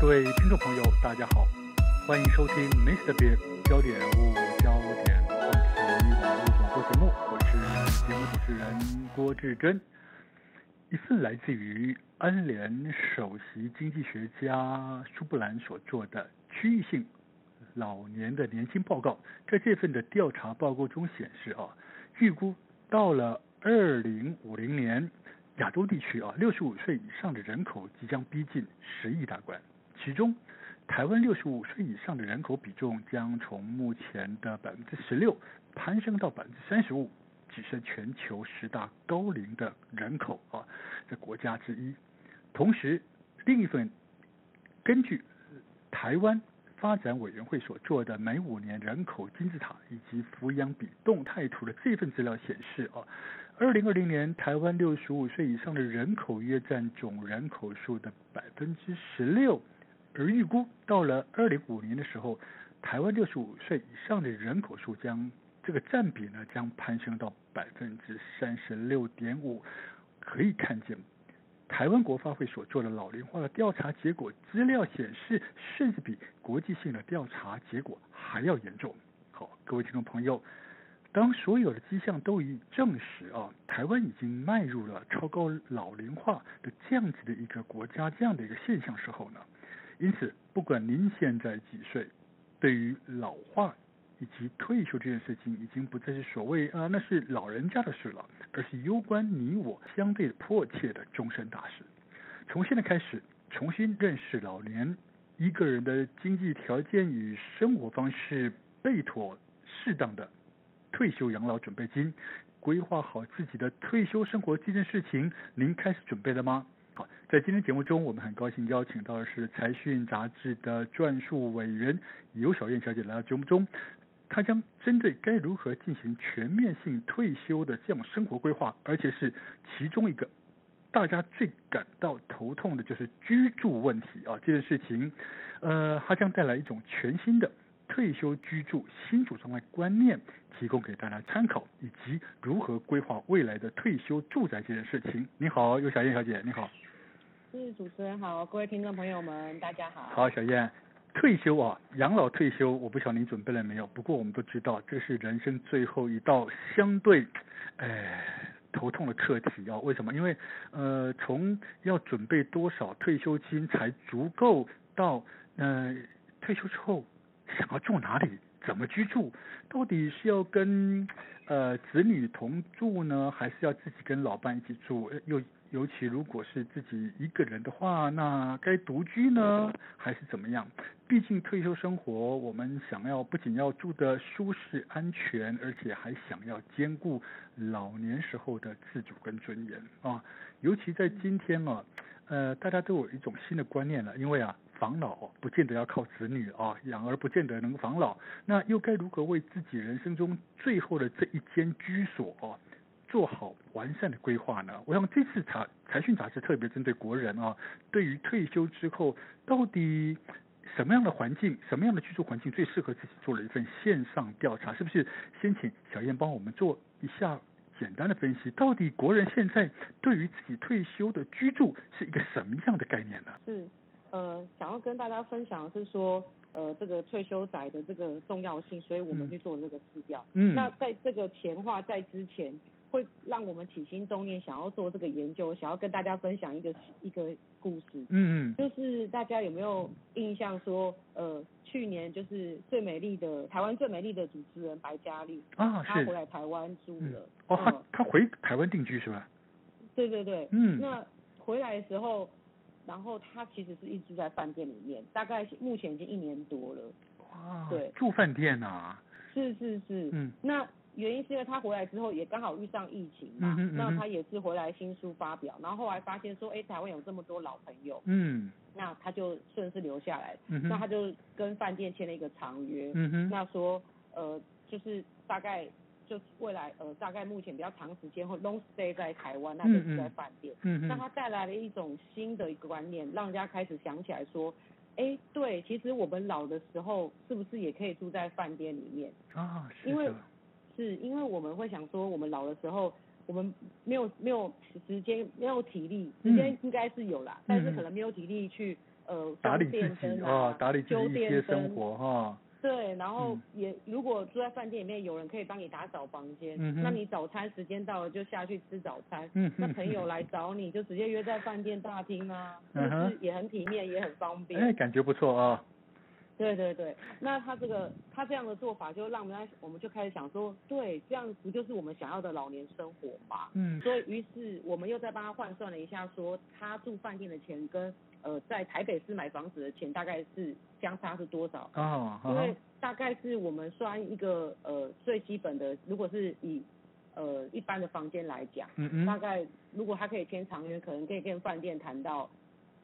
[0.00, 1.44] 各位听众朋友，大家好，
[2.06, 3.12] 欢迎收听 Mr.
[3.18, 4.70] Big 焦点人物焦
[5.04, 7.58] 点话题网络广播节目，我是
[8.06, 9.80] 节目主持人郭志珍。
[10.90, 17.04] 一份来自于安联首席经济学家苏布兰所做的区域性
[17.74, 19.18] 老年的年轻报告，
[19.50, 21.66] 在这份的调查报告中显示啊，
[22.20, 22.54] 预估
[22.88, 25.10] 到了二零五零年，
[25.56, 29.60] 亚洲地区啊，六十五岁以上的人口即将逼近十亿大关。
[30.04, 30.34] 其中，
[30.86, 35.36] 台湾六十五岁以上的人口比重将从目前的百分之十六
[35.74, 37.10] 攀升到百分之三十五，
[37.52, 40.64] 跻身全球十大高龄的人口啊
[41.08, 41.94] 的国家之一。
[42.54, 43.02] 同时，
[43.44, 43.90] 另一份
[44.82, 45.22] 根据
[45.90, 46.40] 台湾
[46.76, 53.02] 发展委员会所做的每五年人口金字塔以及抚养比动态图的这份资料显示啊，
[53.58, 59.60] 二零二零年台湾六十五岁以上的人口约占总人口数的百分之十六。
[60.18, 62.36] 而预估到了二零五年的时候，
[62.82, 65.30] 台湾六十五岁以上的人口数将
[65.62, 69.62] 这个占比呢将攀升到百分之三十六点五。
[70.18, 70.98] 可以看见，
[71.68, 75.40] 台湾国发会所做的老龄化的调查结果资料显示，
[75.76, 78.92] 甚至比国际性的调查结果还要严重。
[79.30, 80.42] 好，各位听众朋友，
[81.12, 89.40] 当所有的迹象都已证实啊，台湾已经迈入了超高老龄化的这样子的一个国家这样的一个现象时候呢，
[89.98, 92.06] 因此，不管您现在几岁，
[92.60, 93.74] 对于老化
[94.20, 101.84] 以及退休这件事情，已经不再是所谓啊，那是老人家的事了，而是攸关你我相对迫切的终身大事。
[102.48, 104.96] 从现在开始，重新认识老年，
[105.36, 110.28] 一个人的经济条件与生活方式，备妥适当的
[110.92, 112.14] 退休养老准备金，
[112.60, 116.66] 规划好自己的退休生活这件事情，您开始准备了吗？
[116.98, 121.96] 好，在今天节目中，我们很高兴邀请到的是《财讯》杂志的撰述委员
[122.32, 123.64] 尤小燕小姐来到节目中。
[124.28, 129.32] 她将针对该如何进行全面性退休的这样生活规划，而且是
[129.76, 130.28] 其中一个
[130.90, 135.12] 大家最感到头痛的就是居住问题啊这件事情，
[135.60, 137.48] 呃，它将带来一种全新的
[137.98, 140.16] 退休居住新主张的观念，
[140.56, 145.26] 提供给大家参考，以及如何规划未来的退休住宅这件事情。
[145.36, 146.70] 你好，有小燕小姐，你好。
[147.50, 150.02] 是主持人好，各位听众朋友们，大家好。
[150.14, 150.70] 好，小燕，
[151.12, 153.84] 退休啊，养老退休，我不晓得您准备了没有。
[153.88, 157.26] 不过我们都知道，这是人生最后一道相对，
[157.78, 158.22] 哎，
[158.70, 159.76] 头痛的课题啊。
[159.80, 160.14] 为什么？
[160.14, 160.36] 因为
[160.70, 165.20] 呃，从要准备多少退休金才足够到
[165.56, 165.96] 呃
[166.40, 167.04] 退休之后
[167.56, 169.32] 想要住哪里，怎么居住，
[169.68, 171.06] 到底是要跟
[171.46, 175.10] 呃子女同住呢，还是要自己跟老伴一起住？
[175.26, 180.66] 又尤其如果是自己一个人的话，那该独居呢，还是怎么样？
[181.06, 187.22] 毕竟退休生活，我们想要不仅要住的舒适安全，而且还想要兼顾
[187.56, 190.22] 老年时候的自主跟尊严啊。
[190.60, 191.84] 尤其在今天啊，
[192.28, 202.56] 呃，大家都有一种新的观念了，因为啊，防老不见得要靠子女啊，养儿不见得能防老，那又该如何为自己人生中最后的这一间居所啊？
[203.08, 204.72] 做好完善的规划呢？
[204.84, 207.56] 我想这次财财讯杂志特别针对国人啊，
[207.90, 210.14] 对于退休之后到底
[210.76, 215.06] 什么样的环境、什么样的居住环境最适合自己，做了一份线上调查，是不是？
[215.40, 217.40] 先请小燕帮我们做一下
[217.80, 219.70] 简单的分析，到底国人现在
[220.02, 223.32] 对于自己退休的居住是一个什么样的概念呢？
[223.46, 223.66] 是，
[224.10, 230.24] 呃，想要跟大家分享的是说，呃，这个退休宅的这个重要性，所以我们去做这个市调。
[230.34, 232.52] 嗯，那在这个前话在之前。
[232.90, 237.28] 会让我们起心动念，想要做这个研究，想要跟大家分享一个一个
[237.60, 237.84] 故事。
[238.08, 247.20] 嗯嗯，就是大家有没有印象说，呃，去年就是最美丽的台湾最美丽的主持人白嘉丽啊，她回来台湾住了。
[247.20, 249.28] 嗯、哦，她她回台湾定居是吧？
[249.94, 250.48] 对对对。
[250.52, 250.80] 嗯。
[250.80, 251.04] 那
[251.36, 252.26] 回来的时候，
[252.88, 256.82] 然后他其实是一直在饭店里面，大概目前已经一年多了。
[257.18, 257.68] 哇。
[257.70, 257.92] 对。
[257.94, 259.00] 住饭店啊。
[259.32, 260.10] 是是是。
[260.12, 260.32] 嗯。
[260.42, 260.66] 那。
[260.94, 273.80] 原因是因为他回来之后也刚好遇上疫情嘛，嗯嗯、那他也是回来新书发表，然后后来发现说，哎，台湾有这么多老朋友，嗯，那他就顺势留下来，嗯、那他就跟饭店签了一个长约，嗯、那说
[274.12, 275.68] 呃就是大概
[276.08, 284.52] 就未来呃大概目前比较长时间会 long stay 在台湾，那就是在饭店，嗯嗯、那它带来了一种新的一个观念，让人家开始想起来说，
[284.96, 289.12] 哎，对，其实我们老的时候是不是也可以住在饭店里面？
[289.34, 289.68] 啊？
[289.84, 290.10] 因为
[290.76, 292.92] 是因为我们会想说，我们老的时候，
[293.26, 293.52] 我们
[293.84, 294.50] 没有没有
[294.86, 298.76] 时间，没有体力，时间应该是有啦，嗯、但是可能没有体力去
[299.06, 302.38] 呃打理自己啊，打理自己一些生活哈。
[302.60, 309.30] 对，然后也如果住在饭店里面，有人可以帮你打扫房间，嗯，那你早餐时间到了就下去吃早餐。
[309.34, 314.60] 嗯，那朋友来找你就直接约在饭店大厅啊，是不是也很体面也很方便？
[314.60, 315.62] 哎，感觉不错啊。
[316.38, 323.48] 对对对，那他这个他这样的做法，就让我们我们就开始想说，对，这样不就是我们想要的老年生活嘛？
[323.54, 327.92] 嗯，所以于是我们又再帮他换算了一下，说他住饭店的钱跟
[328.22, 331.68] 呃在台北市买房子的钱大概是相差是多少？
[331.74, 336.62] 哦，因为大概是我们算一个呃最基本的，如果是以
[337.16, 342.30] 呃一般的房间来讲，嗯嗯，大概如果他可以签长约，可能可以跟饭店谈到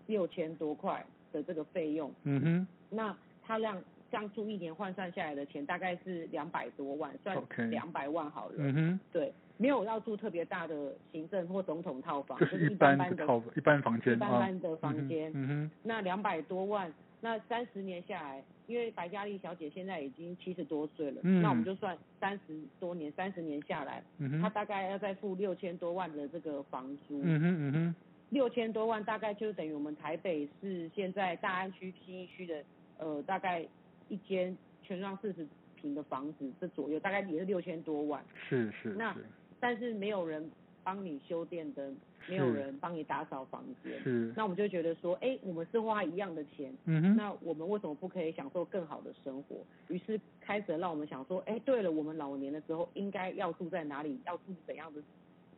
[0.08, 2.12] 六千多块的这个费用。
[2.24, 3.16] 嗯哼，那。
[3.46, 7.36] 他让这样住一年换算下来的钱大概是两百多万，算
[7.70, 8.54] 两百万好了。
[8.58, 9.00] 嗯哼。
[9.12, 14.14] 对，没有要住特别大的行政或总统套房，就是一般的套一般房间。
[14.14, 15.32] 一般般的房间。
[15.34, 15.70] 嗯哼。
[15.82, 27.20] 那两百多万，那三十年下来，因为白嘉丽小姐现在已经七十多岁了，嗯，那我们就算三十多年，三十年下来，嗯哼，她大概要再付六千多万的这个房租。
[27.24, 27.94] 嗯哼嗯哼。
[28.30, 32.62] 六千多万大概就等于我们台北市现在大安区信义区的。
[32.98, 33.66] 呃，大概
[34.08, 38.24] 一间全幢四十平的房子这左右，大概也是六千多万。
[38.48, 38.90] 是是。
[38.90, 39.14] 那
[39.60, 40.50] 但是没有人
[40.82, 41.96] 帮你修电灯，
[42.28, 44.00] 没有人帮你打扫房间。
[44.02, 44.32] 是。
[44.36, 49.56] 那我们就觉得说，哎，我们是花一样的钱，嗯哼，那我们为什么不可以享受更好的生活？
[49.88, 54.20] 于是开始让我们想说，哎，对了，我们老年的时候应该要住在哪里？
[54.26, 55.00] 要住怎样的？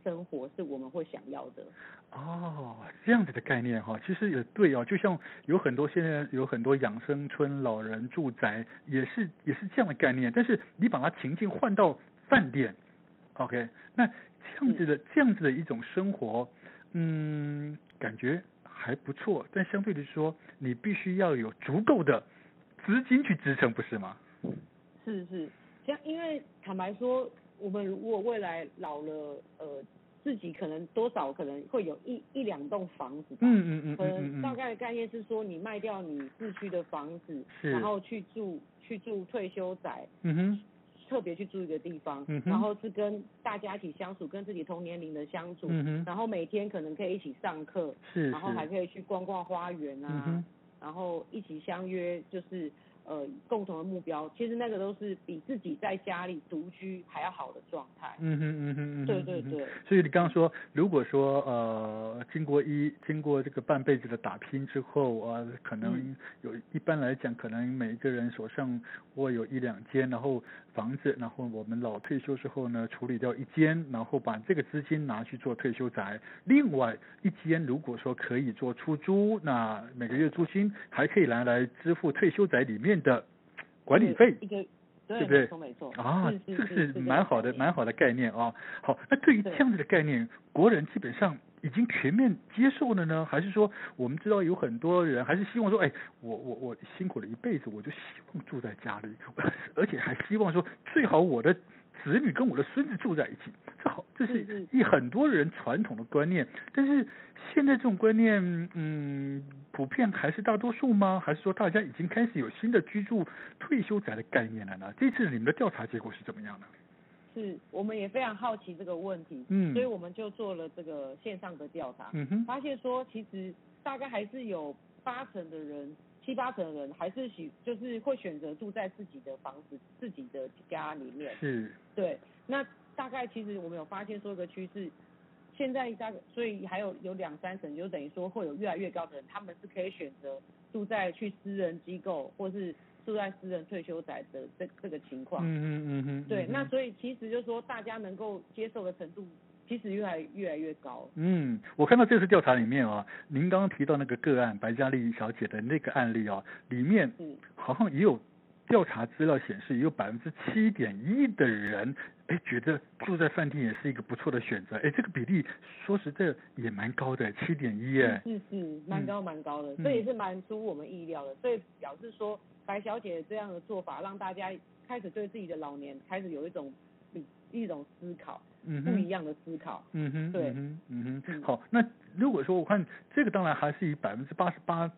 [0.07, 1.65] 生活是我们会想要的
[2.13, 10.33] 哦，这样子的概念哈，其实也对哦，就像有很多现在有很多养生村、老人住宅，也是也是这样的概念。
[10.33, 11.99] 但是你把它情境换到
[12.29, 12.73] 饭店
[13.35, 16.49] ，OK，那这样子的这样子的一种生活，
[16.93, 19.45] 嗯，感觉还不错。
[19.53, 22.23] 但相对的说，你必须要有足够的
[22.85, 24.17] 资金去支撑，不是吗？
[25.05, 25.49] 是是，
[25.85, 29.83] 像因为坦白说，我们如果未来老了，呃。
[30.27, 40.61] 自己可能多少可能会有一一两栋房子吧，嗯嗯嗯，可能大概的概念是说，你卖掉你市区的房子，然后去住去住退休宅，嗯哼，
[41.09, 50.43] 特别去住一个地方，嗯，然后是跟大家一起相处，跟自己同年龄的相处，嗯哼，然后每天可能可以一起上课，是，然后还可以去逛逛花园啊，
[50.81, 52.69] 然后一起相约就是。
[53.07, 58.15] 呃，共同的目标，其实那个都是比自己在家里独居还要好的状态。
[58.19, 59.67] 嗯哼嗯哼嗯，对对对。
[59.89, 68.81] 所以你刚刚说，如果说呃，经过一经过这个半辈子的打拼之后啊，呃，可能有一般来讲，可能每一个人手上
[69.15, 70.43] 握有一两间，然后
[70.75, 82.96] 房子，然后我们老退休之后呢，处理掉一间，然后把这个资金拿去做退休宅，另外一间如果说可以做出租，那每个月租金还可以拿来支付退休宅里面。
[83.03, 83.25] 的
[83.85, 84.33] 管理费，
[85.09, 85.41] 对不对？
[85.43, 88.53] 没错没错啊，这个是蛮好的蛮好的概念啊。
[88.83, 97.99] 好，那对于这样子的概念，国人基本上已经全面接受了呢，还是说我们知道有很多人还是希望说，哎，我我我辛苦了一辈子，我就希
[98.33, 99.15] 望住在家里，
[99.77, 101.55] 而且还希望说最好我的
[102.13, 107.07] 子女跟我的孙子住在一起，这好，这是一很多人传统的观念，但是。
[107.55, 111.23] 现在这种观念，嗯，普遍还是大多数吗？
[111.25, 113.25] 还是说大家已经开始有新的居住
[113.59, 114.93] 退休宅的概念了呢？
[114.99, 116.67] 这次你们的调查结果是怎么样的？
[117.35, 131.35] 是，我们也非常好奇这个问题，嗯，所以我们就做了这个线上的调查，嗯哼，发现说其实大概还是有八成的人，七八成的人还是喜，就是会选择住在自己的房子、自己的家里面。
[131.39, 132.19] 是，对，
[132.49, 132.67] 那
[132.97, 134.91] 大概其实我们有发现说一个趋势。
[135.57, 140.39] 现在大概，所以还有有两三成，就等于说会有越来越高的人，他们是可以选择
[140.71, 142.75] 住在去私人机构，或是
[143.07, 145.43] 住在私人退休宅的这这个情况。
[145.47, 146.25] 嗯嗯嗯嗯。
[146.25, 149.27] 对，那所以其实就是说，大家能够接受的程度，
[149.69, 151.09] 其实越来越来越高。
[151.15, 157.13] 嗯，我看到这次调查里面啊，您刚刚提到那个个案白嘉丽小姐的那个案例啊，里面
[157.55, 158.19] 好像也有。
[158.69, 161.95] 调查资料显示，也有百分之七点一的人，
[162.27, 164.75] 哎，觉得住在饭店也是一个不错的选择。
[164.79, 165.47] 哎，这个比例
[165.85, 171.33] 说实在也蛮高的，七点一，哎，是是，蛮高蛮高的，嗯，这也是蛮出乎我们意料的。
[171.37, 174.51] 所以表示说，白小姐这样的做法，让大家
[174.89, 176.75] 开始对自己的老年开始有一种
[177.53, 179.83] 一种思考，嗯，不一样的思考。
[179.93, 181.85] 嗯哼，对，嗯哼，嗯哼，好，那
[182.17, 184.91] 如果说我看这个，当然还是以百分之八十八。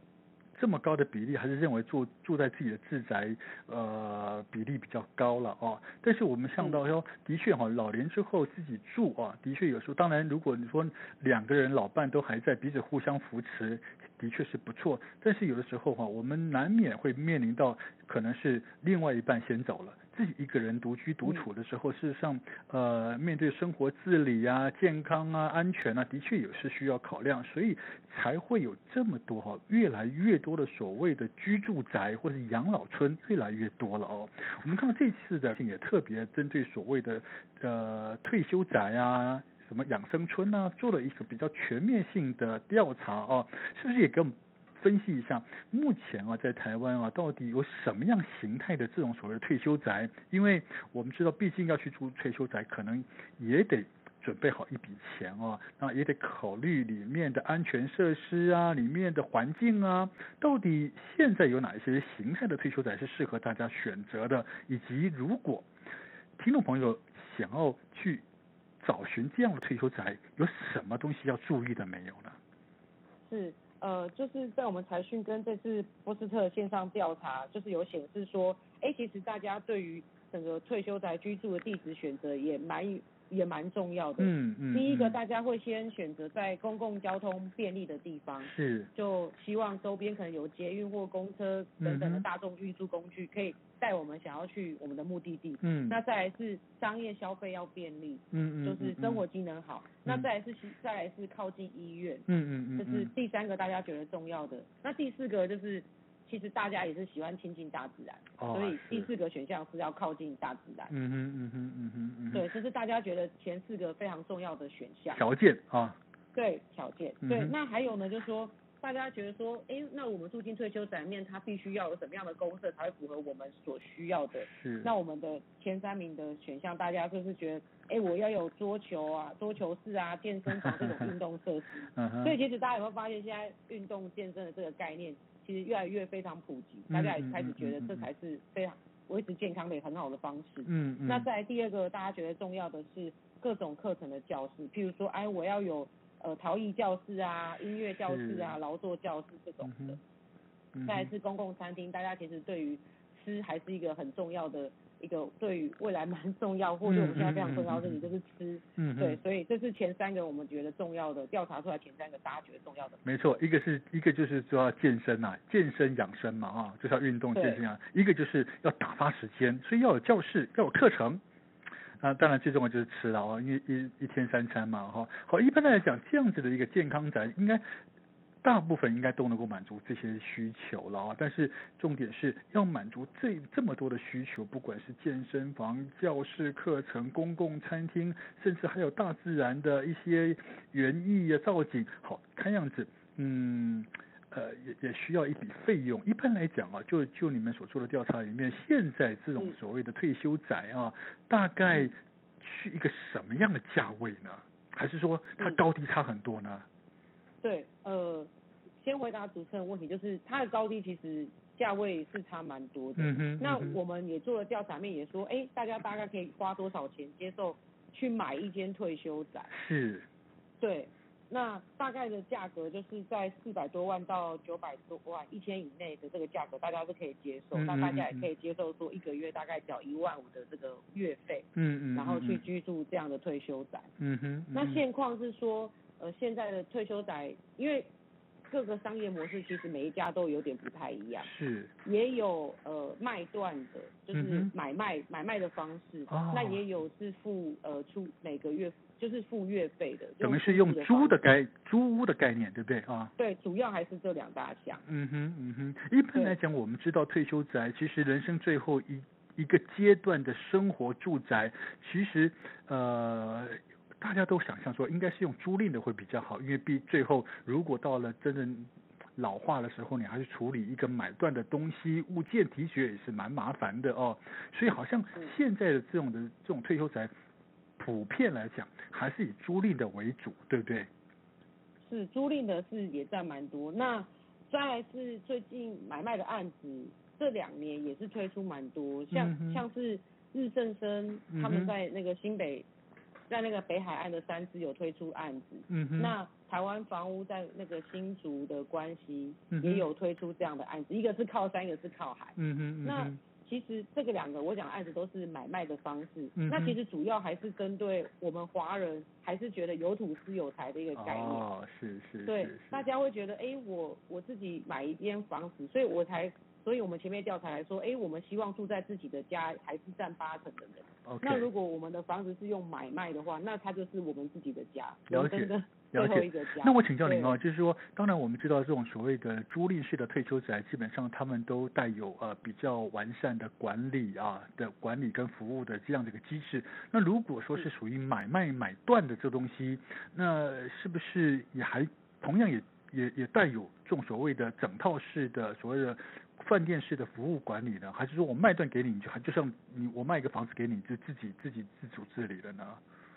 [0.61, 3.33] 这么高的比例，还是认为住住在自己的自宅，
[3.67, 5.81] 呃，比例比较高了哦。
[6.03, 9.95] 但是我们想到说，的确哈，老年之后自己住啊，的确有时候。
[9.95, 10.85] 当然，如果你说
[11.21, 13.79] 两个人老伴都还在，彼此互相扶持，
[14.19, 19.95] 的确是不错，但是有的时候哈，我们难免会面临到可能是另外一半先走了。
[20.19, 27.79] 自己一个人独居独处的时候，事实上，呃，面对生活自理啊、健康啊、安全啊，的确也是需要考量，所以
[28.13, 34.29] 才会有这么多哈，越来越多的所谓的居住宅或者养老村越来越多了哦。
[34.65, 37.23] 我们看到这次的也特别针对所谓的
[37.61, 43.47] 呃退休宅啊、什么养生村啊，做了一个比较全面性的调查哦，
[43.81, 44.33] 是不是也跟？
[44.81, 50.09] 分析一下，目前啊，在台湾啊，到底有什么样形态的这种所谓的退休宅？
[50.31, 53.03] 因为我们知道，毕竟要去住退休宅，可能
[53.39, 53.85] 也得
[54.23, 60.09] 准备好一笔钱啊，那也得考虑里面的安全设施啊，里面的环境啊，
[60.39, 64.45] 到底现在有哪一些形态的退休宅是适合大家选择的？
[64.67, 65.63] 以及如果
[66.39, 66.99] 听众朋友
[67.37, 68.21] 想要去
[68.87, 72.33] 找寻这样的退休宅，有什么东西要注意的没有呢？
[73.31, 73.53] 是。
[73.81, 83.01] 呃，就是在我们财讯跟这次波斯特线上调查，就是有显示说，哎，其实大家对于整个退休宅居住的地址选择也蛮。
[83.31, 84.25] 也蛮重要的。
[84.25, 84.75] 嗯嗯。
[84.75, 88.43] 第一个，大家会先选择在公共交通便利的地方。
[88.55, 88.87] 是。
[88.95, 95.57] 就希望周边可能有捷运或公车等等的大众运输工具，可以带我们想要去我们的目的地。
[95.61, 95.89] 嗯。
[95.89, 98.19] 那再来是商业消费要便利。
[98.31, 98.67] 嗯嗯。
[98.67, 99.83] 就是生活机能好。
[100.05, 102.19] 那再来是再来是靠近医院。
[102.27, 102.79] 嗯嗯嗯。
[102.79, 104.57] 这是第三个大家觉得重要的。
[104.83, 105.83] 那第四个就是。
[106.31, 110.87] 其实大家也是喜欢亲近大自然，哦、所以第四个选项是要靠近大自然。
[110.91, 112.33] 嗯哼嗯哼嗯哼嗯哼。
[112.33, 115.17] 对，这是大家觉得前四个非常重要的选项。
[115.17, 115.97] 条件啊。
[116.35, 117.13] 对，条件。
[117.29, 118.49] 对，那还有呢，就是说
[118.81, 124.39] 大家觉得说，哎，那我们住进退休宅面，它必须要有什么样的公设才会符合我们所需要的？
[124.63, 124.81] 是。
[124.85, 131.65] 那我们的前三名的选项，大家就是觉得，哎，我要有桌球啊、桌球室啊、健身房这种运动设施。
[131.97, 132.23] 嗯哼。
[132.23, 135.13] 所以其实大家有没有发现，现在运动健身的这个概念？
[135.49, 138.77] 其实越来越非常普及，大家也开始觉得这才是非常
[139.07, 140.63] 维持健康的很好的方式。
[140.67, 141.09] 嗯嗯。
[141.09, 145.89] 那再来第二个，大家觉得重要的是各种课程的教室，譬如说，哎，我要有
[146.21, 149.99] 呃陶艺教室啊、音乐教室啊、劳作教室这种的。
[150.75, 150.87] 嗯。
[150.87, 152.79] 再来是公共餐厅，大家其实对于
[153.25, 154.71] 吃还是一个很重要的。
[155.01, 162.99] 一个对于未来蛮重要，或者我们现在非常重要的事情就是吃，嗯，对，所以这是前三个我们觉得重要的调查出来前三个大家觉得重要的。
[163.05, 171.21] 没错，一个是一个就是说要健身呐，健身养生嘛啊，就是要运动健身啊，一个就是要打发时间，所以要有教室，要有课程，
[172.01, 177.61] 啊，当然最重要就是吃了啊，因为一一天三餐嘛哈，好，一般来讲这样子的一个健康宅应该。
[178.49, 190.35] 大部分应该都能够满足这些需求了啊，但是重点是要满足这这么多的需求，不管是健身房、教室、课程、公共餐厅，甚至还有大自然的一些
[190.73, 192.87] 园艺啊、造景，好看样子，
[193.17, 193.85] 嗯，
[194.31, 196.03] 呃，也也需要一笔费用。
[196.07, 200.91] 一般来讲啊，就就你们所做的调查里面，现在这种所谓的退休宅啊，
[201.29, 204.31] 大概是一个什么样的价位呢？
[204.71, 206.63] 还是说它高低差很多呢？
[207.41, 208.27] 对，呃，
[208.89, 211.29] 先回答主持人问题，就是它的高低其实
[211.59, 213.03] 价位是差蛮多的。
[213.03, 213.39] 嗯哼。
[213.39, 217.55] 那我们也做了调查面，也说，哎，大家大概可以花多少钱接受
[217.93, 219.45] 去买一间退休宅？
[219.67, 220.03] 是。
[220.59, 220.89] 对，
[221.29, 227.59] 那大概的价格就是在四百多万到九百多万一千以内的这个价格，大家都可以接受。
[227.59, 227.67] 嗯哼。
[227.67, 231.45] 那大家也可以接受说一个月大概缴一万五的这个月费。
[231.57, 231.95] 嗯嗯。
[231.95, 233.79] 然后去居住这样的退休宅。
[233.99, 234.47] 嗯哼。
[234.49, 235.71] 那现况是说。
[236.01, 237.85] 呃，现在的退休宅，因为
[238.51, 253.11] 各个商业模式其实每一家都有点不太一样，是，也有呃卖断的，就是买卖、嗯、买卖的方式，哦、那也有是付呃出每个月就是付月费的，等于是用租的概租屋的概念，对不对啊？
[253.17, 254.79] 对，主要还是这两大项。
[254.89, 259.01] 嗯哼嗯哼，一般来讲，我们知道退休宅其实人生最后一
[259.37, 261.53] 一个阶段的生活住宅，
[261.93, 262.31] 其实
[262.67, 263.47] 呃。
[264.01, 268.67] 大家都想象说，应该是用租赁的会比较好，因为毕最后如果到了真正
[269.17, 274.17] 老化的时候，你还是处理一个买断的东西物件，提取也是蛮麻烦的哦。
[274.57, 275.05] 所以好像
[275.37, 277.09] 现在的这种的这种退休宅，
[277.77, 280.87] 普遍来讲还是以租赁的为主，对不对？
[281.91, 283.73] 是租赁的是也占蛮多。
[283.73, 284.05] 那
[284.53, 286.87] 再来是最近买卖的案子，
[287.19, 289.99] 这两年也是推出蛮多，像、嗯、像是
[290.33, 292.65] 日正生他们在那个新北。
[293.29, 303.11] 在那个北海岸的三芝有推出案子，嗯哼，那台湾房屋在那个新竹的关系也有推出这样的案子，嗯、一个是靠山，一个是靠海，嗯哼，嗯哼，那
[303.49, 311.27] 其实这个两个我讲案子都是买卖的方式，嗯、那其实主要还是针对我们华人，还是觉得有土斯有财的一个概念。
[311.27, 312.27] 哦，是是。
[312.27, 316.31] 对，大家会觉得，哎，我我自己买一间房子，所以我才，
[316.69, 320.85] 所以我们前面调查来说，哎，我们希望住在自己的家，还是占八成的人。
[321.07, 321.21] Okay.
[321.23, 324.87] 那如果我们的房子是用买卖的话，那它就是我们自己的家。
[325.09, 325.49] 了解。
[325.93, 326.31] 了解。
[326.63, 336.63] 那我请教您哦，就是说，当然我们知道这种所谓的租赁式的退休宅，基本上他们都带有呃比较完善的管理啊的管理跟服务的这样的一个机制。
[336.91, 339.79] 那如果说是属于买卖买断的这东西，
[340.15, 341.89] 那是不是也还
[342.21, 345.97] 同样也也也带有这种所谓的整套式的所谓的？
[346.47, 352.75] 饭店式的服务管理呢，还是说我卖断给你，就就像你我卖一个房子给你，就自己自己自主治理了呢？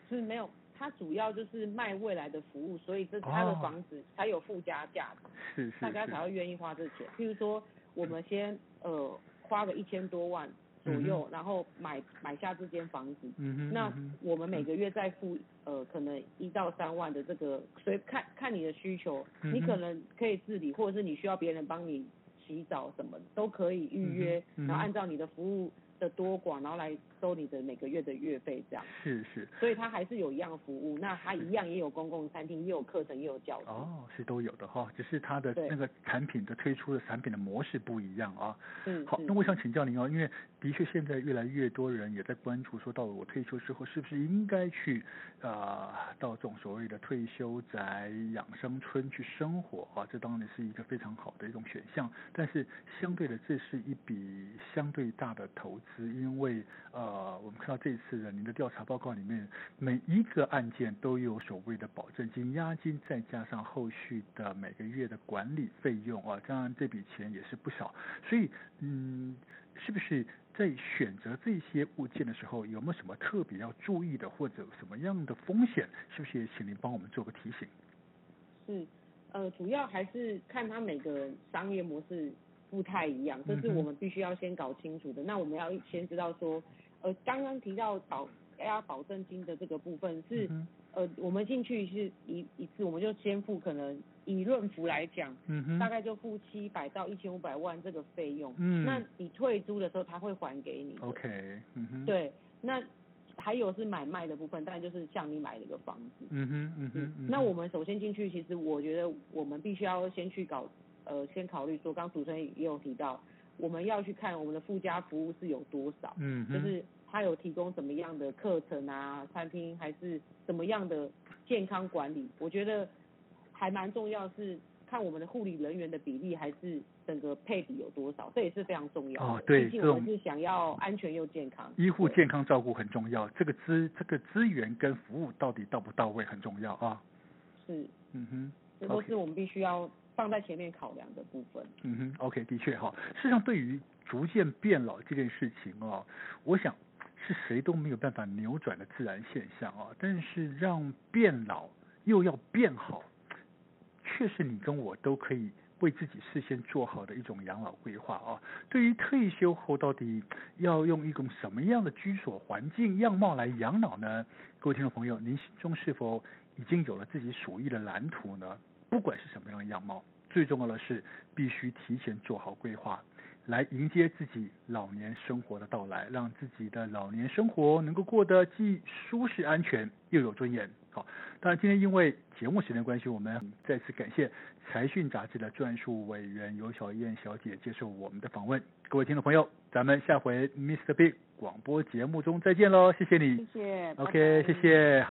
[0.09, 7.07] 是没有，它主要就是卖未来的服务，所以这他的房子才有附加价值，是是，是，大家才会愿意花这钱。
[7.17, 7.63] 譬如说，
[7.93, 10.49] 我们先呃花个一千多万
[10.83, 22.05] 左右，嗯、然后买买下这间房子，嗯哼，那我们每个月再付呃可能一到三万的这个，所以看看你的需求，你可能可以自理，或者是你需要别人帮你。
[22.51, 26.91] 洗澡什么都可以预约，嗯，然后按照你的服务的多寡，然后来
[27.21, 28.83] 收你的每个月的月费这样。
[29.03, 29.47] 是是。
[29.59, 33.65] 所以它还是有一样的服务，那它一样也有公共餐厅，也有课程，也有教室。
[33.67, 38.57] 哦，是都有的哈，只是它的那个产品的推出的产品的模式不一样啊。
[38.85, 39.05] 嗯。
[39.05, 40.27] 好，那我想请教您哦，因为
[40.59, 45.03] 的确现在越来越多人也在关注，说到了我退休之后是不是应该去
[45.41, 50.07] 啊、呃、到这种所谓的退休宅、养生村去生活啊？
[50.11, 52.11] 这当然是一个非常好的一种选项。
[52.33, 52.65] 但是
[52.99, 67.93] 相对的，这是一笔相对大的投资，是因为呃，我们看到这次的您的调查报告里面，每一个案件都有所谓的保证金、押金，再加上后续的每个月的管理费用啊，当然这笔钱也是不少。
[68.27, 69.35] 所以，嗯，
[69.75, 75.87] 是不是在选择这些物件的时候，有没有什么特别要注意的，或者什么样的风险？
[76.15, 77.67] 是不是也请您帮我们做个提醒？
[78.67, 78.85] 是。
[79.33, 82.29] 呃，主要还是看他每个商业模式
[82.71, 85.21] 不太一样，这是我们必须要先搞清楚的。
[85.21, 86.63] 那我们要先知道说，
[87.01, 90.49] 呃，刚刚提到保要保证金的这个部分是，
[90.93, 95.35] 呃，我们进去是一一次，我们就先付可能以润福来讲，
[95.79, 98.53] 大概就付七百到一千五百万这个费用。
[98.57, 100.97] 嗯，那你退租的时候他会还给你。
[101.01, 102.81] OK，嗯哼，对，那。
[103.37, 106.25] 还有是买卖的部分，当然就是像你买了一个房子。
[106.29, 107.13] 嗯哼，嗯哼。
[107.17, 110.69] 嗯，那我们首先进去，其实我觉得我们必须要先去搞，
[111.05, 113.19] 呃，先考虑说，刚刚主持人也有提到，
[113.57, 116.15] 我们要去看我们的附加服务是有多少。
[116.17, 116.47] 嗯。
[116.51, 121.09] 就是他有提供什么样的课程啊，餐厅还是什么样的
[121.47, 122.29] 健康管理？
[122.39, 122.87] 我觉得
[123.51, 124.59] 还蛮重要是。
[124.91, 129.25] 看我们的护理人员的比例，还是整个配比有多少，这也是非常重要的。
[129.25, 131.71] 哦，对，毕竟我们是想要安全又健康。
[131.77, 137.01] 医护健康照顾很重要，这个资这个资源跟服务到底到不到位很重要啊。
[137.65, 141.65] 是，嗯哼，这都是我们必须要放在前面考量的部分。
[141.83, 142.93] 嗯哼，OK，的确哈。
[143.15, 146.05] 事实上，对于逐渐变老这件事情哦，
[146.43, 146.75] 我想
[147.25, 149.87] 是谁都没有办法扭转的自然现象啊。
[149.97, 151.67] 但是让变老
[152.03, 153.03] 又要变好。
[154.03, 158.41] 确实，你跟我都可以为自己事先做好的一种养老规划啊。
[158.69, 160.21] 对于退休后到底
[160.57, 164.25] 要用一种什么样的居所环境样貌来养老呢？
[164.59, 166.23] 各位听众朋友，您心中是否
[166.57, 168.59] 已经有了自己属意的蓝图呢？
[168.91, 171.01] 不管是什么样的样貌，最重要的是
[171.33, 173.01] 必须提前做好规划，
[173.45, 180.69] 来迎接自己老年生活的到来，让自己的老年生活能够过得既舒适、安全又有尊严。
[180.89, 181.05] 好，
[181.39, 184.29] 当然今天因为节目时间关系，我们再次感谢
[184.67, 188.61] 财讯杂志的专属委员尤小燕小姐接受我们的访问。
[188.89, 190.93] 各位听众朋友，咱们下回 Mr.
[190.93, 193.37] Big 广播节目中再见喽，谢谢你。
[193.37, 193.93] 谢谢。
[193.93, 194.99] OK，谢谢。